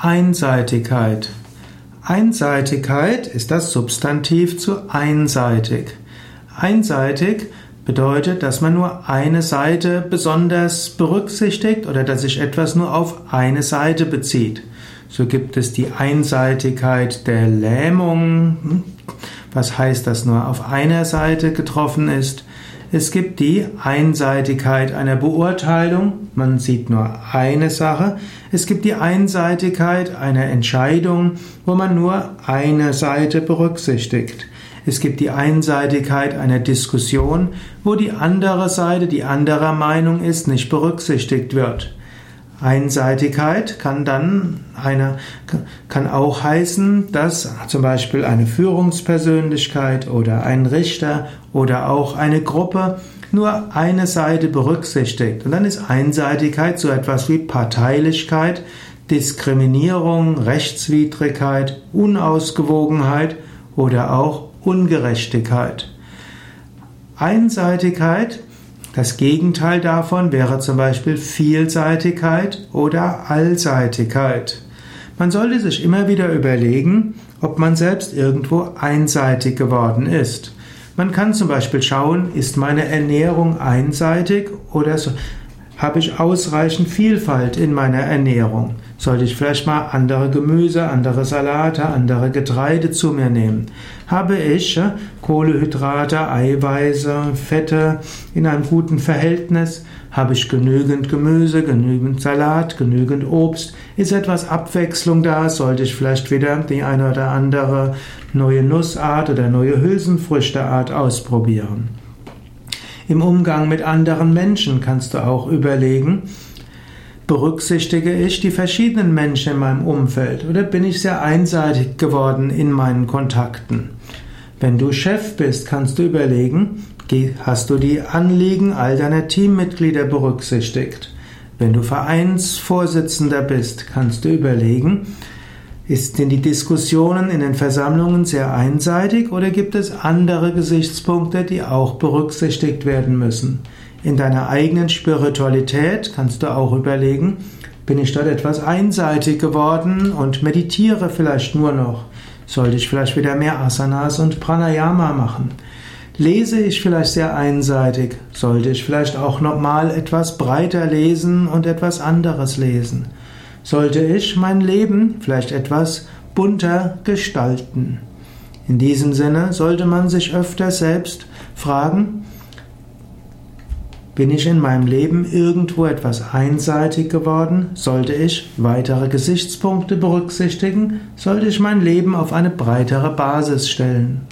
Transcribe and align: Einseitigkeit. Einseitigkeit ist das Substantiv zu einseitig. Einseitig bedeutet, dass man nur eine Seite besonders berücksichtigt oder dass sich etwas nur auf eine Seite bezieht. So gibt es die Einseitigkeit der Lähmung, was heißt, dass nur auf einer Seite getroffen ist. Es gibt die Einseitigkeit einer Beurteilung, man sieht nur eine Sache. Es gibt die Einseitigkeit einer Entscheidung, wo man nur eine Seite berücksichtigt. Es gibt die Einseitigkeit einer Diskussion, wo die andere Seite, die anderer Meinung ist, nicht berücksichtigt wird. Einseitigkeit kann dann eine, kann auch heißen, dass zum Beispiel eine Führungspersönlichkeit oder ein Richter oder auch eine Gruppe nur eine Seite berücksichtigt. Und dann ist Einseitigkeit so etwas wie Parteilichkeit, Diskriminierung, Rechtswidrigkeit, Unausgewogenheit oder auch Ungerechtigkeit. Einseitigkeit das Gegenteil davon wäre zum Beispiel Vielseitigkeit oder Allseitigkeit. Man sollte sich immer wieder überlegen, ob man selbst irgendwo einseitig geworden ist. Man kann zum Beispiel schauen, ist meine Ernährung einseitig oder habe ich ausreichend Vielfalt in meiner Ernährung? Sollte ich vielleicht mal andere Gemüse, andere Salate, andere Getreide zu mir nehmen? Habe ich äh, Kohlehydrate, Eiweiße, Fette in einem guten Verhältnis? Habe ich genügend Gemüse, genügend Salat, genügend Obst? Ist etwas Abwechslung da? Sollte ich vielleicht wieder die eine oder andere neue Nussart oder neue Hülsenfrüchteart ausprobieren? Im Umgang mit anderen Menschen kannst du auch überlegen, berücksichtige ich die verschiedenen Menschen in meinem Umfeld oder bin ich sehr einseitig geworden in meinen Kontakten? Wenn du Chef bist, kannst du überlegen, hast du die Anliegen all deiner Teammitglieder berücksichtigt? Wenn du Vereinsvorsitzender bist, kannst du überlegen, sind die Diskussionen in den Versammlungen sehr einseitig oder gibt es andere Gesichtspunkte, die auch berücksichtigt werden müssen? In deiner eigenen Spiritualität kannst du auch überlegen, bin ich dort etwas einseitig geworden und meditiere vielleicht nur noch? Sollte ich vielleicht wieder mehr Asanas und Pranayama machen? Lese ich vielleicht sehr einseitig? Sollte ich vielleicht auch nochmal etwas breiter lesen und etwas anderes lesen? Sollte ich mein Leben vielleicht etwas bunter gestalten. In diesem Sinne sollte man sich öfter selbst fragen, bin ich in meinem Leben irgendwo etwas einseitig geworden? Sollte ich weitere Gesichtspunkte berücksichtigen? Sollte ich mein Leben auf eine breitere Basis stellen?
Einseitigkeit. 0.00 1.28
Einseitigkeit 2.02 3.26
ist 3.26 3.50
das 3.50 3.72
Substantiv 3.72 4.56
zu 4.60 4.88
einseitig. 4.88 5.88
Einseitig 6.56 7.46
bedeutet, 7.84 8.44
dass 8.44 8.60
man 8.60 8.74
nur 8.74 9.08
eine 9.08 9.42
Seite 9.42 10.06
besonders 10.08 10.90
berücksichtigt 10.90 11.88
oder 11.88 12.04
dass 12.04 12.22
sich 12.22 12.38
etwas 12.38 12.76
nur 12.76 12.94
auf 12.94 13.32
eine 13.32 13.64
Seite 13.64 14.06
bezieht. 14.06 14.62
So 15.08 15.26
gibt 15.26 15.56
es 15.56 15.72
die 15.72 15.88
Einseitigkeit 15.90 17.26
der 17.26 17.48
Lähmung, 17.48 18.84
was 19.52 19.78
heißt, 19.78 20.06
dass 20.06 20.24
nur 20.24 20.46
auf 20.46 20.70
einer 20.70 21.04
Seite 21.06 21.52
getroffen 21.52 22.08
ist. 22.08 22.44
Es 22.90 23.10
gibt 23.10 23.38
die 23.38 23.66
Einseitigkeit 23.84 24.94
einer 24.94 25.16
Beurteilung, 25.16 26.30
man 26.34 26.58
sieht 26.58 26.88
nur 26.88 27.20
eine 27.32 27.68
Sache. 27.68 28.16
Es 28.50 28.64
gibt 28.64 28.86
die 28.86 28.94
Einseitigkeit 28.94 30.16
einer 30.16 30.46
Entscheidung, 30.46 31.32
wo 31.66 31.74
man 31.74 31.94
nur 31.94 32.36
eine 32.46 32.94
Seite 32.94 33.42
berücksichtigt. 33.42 34.46
Es 34.86 35.00
gibt 35.00 35.20
die 35.20 35.28
Einseitigkeit 35.28 36.34
einer 36.34 36.60
Diskussion, 36.60 37.48
wo 37.84 37.94
die 37.94 38.10
andere 38.10 38.70
Seite, 38.70 39.06
die 39.06 39.22
anderer 39.22 39.74
Meinung 39.74 40.24
ist, 40.24 40.48
nicht 40.48 40.70
berücksichtigt 40.70 41.54
wird. 41.54 41.94
Einseitigkeit 42.60 43.78
kann 43.78 44.04
dann 44.04 44.64
eine, 44.74 45.18
kann 45.88 46.08
auch 46.08 46.42
heißen, 46.42 47.12
dass 47.12 47.54
zum 47.68 47.82
Beispiel 47.82 48.24
eine 48.24 48.46
Führungspersönlichkeit 48.46 50.08
oder 50.08 50.44
ein 50.44 50.66
Richter 50.66 51.28
oder 51.52 51.88
auch 51.88 52.16
eine 52.16 52.40
Gruppe 52.42 53.00
nur 53.30 53.76
eine 53.76 54.06
Seite 54.06 54.48
berücksichtigt. 54.48 55.44
Und 55.44 55.52
dann 55.52 55.64
ist 55.64 55.88
Einseitigkeit 55.88 56.80
so 56.80 56.88
etwas 56.88 57.28
wie 57.28 57.38
Parteilichkeit, 57.38 58.62
Diskriminierung, 59.10 60.38
Rechtswidrigkeit, 60.38 61.80
Unausgewogenheit 61.92 63.36
oder 63.76 64.18
auch 64.18 64.48
Ungerechtigkeit. 64.62 65.90
Einseitigkeit 67.16 68.40
das 68.94 69.16
Gegenteil 69.16 69.80
davon 69.80 70.32
wäre 70.32 70.58
zum 70.60 70.76
Beispiel 70.76 71.16
Vielseitigkeit 71.16 72.68
oder 72.72 73.30
Allseitigkeit. 73.30 74.62
Man 75.18 75.30
sollte 75.30 75.60
sich 75.60 75.84
immer 75.84 76.08
wieder 76.08 76.32
überlegen, 76.32 77.14
ob 77.40 77.58
man 77.58 77.76
selbst 77.76 78.14
irgendwo 78.14 78.70
einseitig 78.78 79.56
geworden 79.56 80.06
ist. 80.06 80.54
Man 80.96 81.12
kann 81.12 81.34
zum 81.34 81.48
Beispiel 81.48 81.82
schauen, 81.82 82.34
ist 82.34 82.56
meine 82.56 82.86
Ernährung 82.86 83.60
einseitig 83.60 84.50
oder 84.72 84.96
habe 85.78 86.00
ich 86.00 86.18
ausreichend 86.18 86.88
Vielfalt 86.88 87.56
in 87.56 87.72
meiner 87.72 88.00
Ernährung? 88.00 88.74
Sollte 88.98 89.22
ich 89.22 89.36
vielleicht 89.36 89.64
mal 89.64 89.90
andere 89.92 90.28
Gemüse, 90.28 90.88
andere 90.88 91.24
Salate, 91.24 91.86
andere 91.86 92.30
Getreide 92.30 92.90
zu 92.90 93.12
mir 93.12 93.30
nehmen? 93.30 93.66
Habe 94.08 94.36
ich 94.36 94.76
äh, 94.76 94.90
Kohlehydrate, 95.22 96.28
Eiweiße, 96.28 97.34
Fette 97.34 98.00
in 98.34 98.48
einem 98.48 98.64
guten 98.64 98.98
Verhältnis? 98.98 99.84
Habe 100.10 100.32
ich 100.32 100.48
genügend 100.48 101.08
Gemüse, 101.08 101.62
genügend 101.62 102.20
Salat, 102.20 102.76
genügend 102.76 103.24
Obst? 103.24 103.72
Ist 103.96 104.10
etwas 104.10 104.48
Abwechslung 104.48 105.22
da? 105.22 105.48
Sollte 105.48 105.84
ich 105.84 105.94
vielleicht 105.94 106.32
wieder 106.32 106.56
die 106.56 106.82
eine 106.82 107.10
oder 107.10 107.30
andere 107.30 107.94
neue 108.32 108.64
Nussart 108.64 109.30
oder 109.30 109.48
neue 109.48 109.80
Hülsenfrüchteart 109.80 110.90
ausprobieren? 110.90 111.97
Im 113.08 113.22
Umgang 113.22 113.70
mit 113.70 113.80
anderen 113.80 114.34
Menschen 114.34 114.82
kannst 114.82 115.14
du 115.14 115.24
auch 115.24 115.50
überlegen, 115.50 116.24
berücksichtige 117.26 118.12
ich 118.12 118.40
die 118.40 118.50
verschiedenen 118.50 119.14
Menschen 119.14 119.54
in 119.54 119.58
meinem 119.58 119.86
Umfeld 119.86 120.44
oder 120.44 120.62
bin 120.62 120.84
ich 120.84 121.00
sehr 121.00 121.22
einseitig 121.22 121.96
geworden 121.96 122.50
in 122.50 122.70
meinen 122.70 123.06
Kontakten? 123.06 123.90
Wenn 124.60 124.76
du 124.76 124.92
Chef 124.92 125.36
bist, 125.36 125.66
kannst 125.66 125.98
du 125.98 126.02
überlegen, 126.02 126.84
hast 127.44 127.70
du 127.70 127.78
die 127.78 128.02
Anliegen 128.02 128.74
all 128.74 128.98
deiner 128.98 129.26
Teammitglieder 129.26 130.04
berücksichtigt? 130.04 131.14
Wenn 131.58 131.72
du 131.72 131.82
Vereinsvorsitzender 131.82 133.40
bist, 133.40 133.86
kannst 133.86 134.26
du 134.26 134.28
überlegen, 134.28 135.06
sind 135.96 136.28
die 136.28 136.42
Diskussionen 136.42 137.30
in 137.30 137.40
den 137.40 137.54
Versammlungen 137.54 138.26
sehr 138.26 138.52
einseitig 138.52 139.32
oder 139.32 139.50
gibt 139.50 139.74
es 139.74 139.90
andere 139.90 140.52
Gesichtspunkte, 140.52 141.44
die 141.44 141.62
auch 141.62 141.94
berücksichtigt 141.94 142.84
werden 142.84 143.18
müssen? 143.18 143.60
In 144.02 144.18
deiner 144.18 144.50
eigenen 144.50 144.90
Spiritualität 144.90 146.12
kannst 146.14 146.42
du 146.42 146.54
auch 146.54 146.72
überlegen, 146.74 147.38
bin 147.86 147.98
ich 147.98 148.12
dort 148.12 148.26
etwas 148.26 148.62
einseitig 148.62 149.38
geworden 149.38 150.12
und 150.12 150.42
meditiere 150.42 151.08
vielleicht 151.08 151.54
nur 151.54 151.72
noch? 151.72 152.04
Sollte 152.44 152.76
ich 152.76 152.86
vielleicht 152.86 153.16
wieder 153.16 153.34
mehr 153.34 153.58
Asanas 153.58 154.18
und 154.18 154.40
Pranayama 154.40 155.14
machen? 155.14 155.52
Lese 156.18 156.60
ich 156.60 156.82
vielleicht 156.82 157.12
sehr 157.12 157.34
einseitig? 157.34 158.16
Sollte 158.32 158.68
ich 158.70 158.84
vielleicht 158.84 159.16
auch 159.16 159.40
nochmal 159.40 159.90
etwas 159.90 160.36
breiter 160.36 160.84
lesen 160.84 161.46
und 161.46 161.64
etwas 161.64 162.00
anderes 162.00 162.58
lesen? 162.58 163.06
Sollte 163.68 164.00
ich 164.00 164.34
mein 164.34 164.62
Leben 164.62 165.16
vielleicht 165.20 165.52
etwas 165.52 166.08
bunter 166.34 166.96
gestalten. 167.04 167.98
In 168.66 168.78
diesem 168.78 169.12
Sinne 169.12 169.52
sollte 169.52 169.84
man 169.84 170.08
sich 170.08 170.34
öfter 170.34 170.70
selbst 170.70 171.26
fragen, 171.54 172.24
bin 174.14 174.30
ich 174.30 174.46
in 174.46 174.58
meinem 174.58 174.86
Leben 174.86 175.30
irgendwo 175.30 175.84
etwas 175.84 176.32
einseitig 176.32 177.10
geworden? 177.10 177.66
Sollte 177.74 178.14
ich 178.14 178.48
weitere 178.56 179.06
Gesichtspunkte 179.08 179.96
berücksichtigen? 179.96 181.00
Sollte 181.16 181.46
ich 181.46 181.60
mein 181.60 181.82
Leben 181.82 182.14
auf 182.14 182.32
eine 182.32 182.48
breitere 182.48 183.10
Basis 183.10 183.68
stellen? 183.68 184.22